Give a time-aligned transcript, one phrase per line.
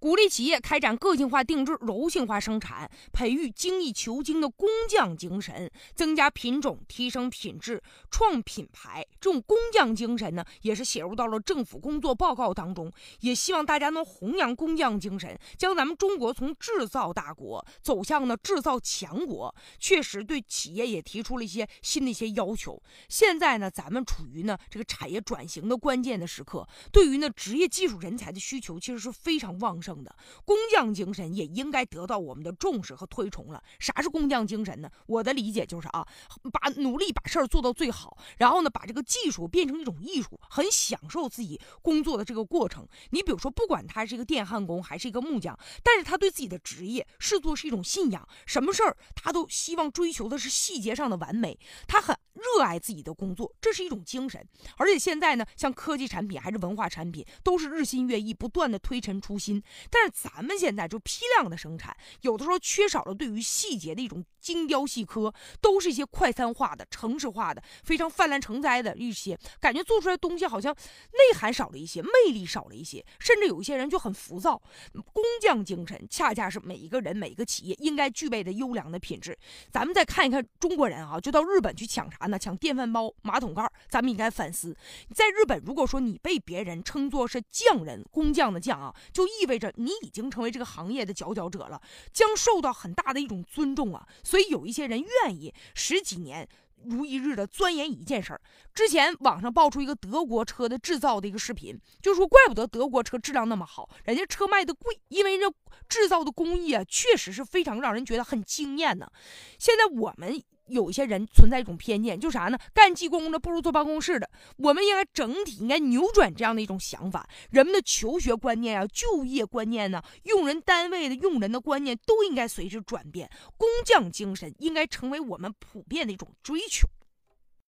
[0.00, 9.04] 鼓励企业开展个性化定制、柔性化生产，培育精益求精的工匠精神，增加品种，提升品质，创品牌。
[9.20, 12.92] 这种工匠精神呢，也是写入到了政府工作报告当中。
[13.20, 19.52] 也希望大家能弘扬工匠精神，将咱们中国从制造大国走向呢制造强国。
[19.80, 22.80] 确实对企业也提出了一些新的一些要求。
[23.08, 30.14] 现在呢，咱们处于呢这个产业转型的关键的时刻，对于呢职业技术人才的需求其实是非常旺盛的。
[30.44, 33.62] 工匠精神也应该得到我们的重视和推崇了。
[33.78, 34.90] 啥是工匠精神呢？
[35.06, 36.06] 我的理解就是啊，
[36.52, 42.86] 把努力把事儿做到最好，然后呢把这个技术变成一种艺术，很享受自己工作的这个过程。
[43.10, 54.42] 你比如说，不管他是一个电焊工还是一个木匠，但是他对自己的职业视作是一种信仰，什么事儿他都希望追求的是细节上的完美，他很热爱自己的工作，这是一种精神。
[54.76, 59.62] 而且现在呢，像科技产品还是文化产品，都是日新月异，不断的推陈出新。
[59.90, 70.72] 但是咱们现在就批量的生产，有的时候缺少了对于细节的一种精雕细刻，都是一些快餐化的、城市化的、非常泛滥成灾的一些，感觉做出来东西好像
[71.12, 73.04] 内涵少了一些，魅力少了一些。
[73.18, 74.60] 甚至有一些人就很浮躁，
[75.12, 79.36] 工匠精神恰恰是每一个人、每一个企业应该具备的优良的品质。
[79.70, 82.38] 咱们再看一看中国人啊，就到日本去抢啥那？
[82.38, 83.70] 抢电饭煲、马桶盖。
[83.88, 84.76] 咱们应该反思，
[85.14, 91.80] 在日本，如果说你被别人称作是匠人、工匠的匠啊，就意味着你已经成为这个行业的佼佼者了，
[92.12, 94.06] 将受到很大的一种尊重啊。
[94.22, 96.48] 所以有一些人愿意十几年。
[96.84, 98.40] 如一日的钻研一件事儿。
[98.74, 105.52] 之前网上爆出一个德国车的制造的一个视频，就说怪不得德国车质量那么好，人家车卖的贵，因为这
[105.88, 109.10] 制造的工艺啊，确实是非常让人觉得很惊艳呢。
[109.58, 112.58] 现在我们有一些人存在一种偏见，就啥呢？
[112.74, 114.28] 干技工的不如坐办公室的。
[114.58, 123.30] 我们应该整体应该扭转这样的一种想法，人们的求学观念啊、就业观念呢、用人单位的用人的观念都应该随之转变。
[123.56, 126.97] 工匠精神应该成为我们普遍的一种追求。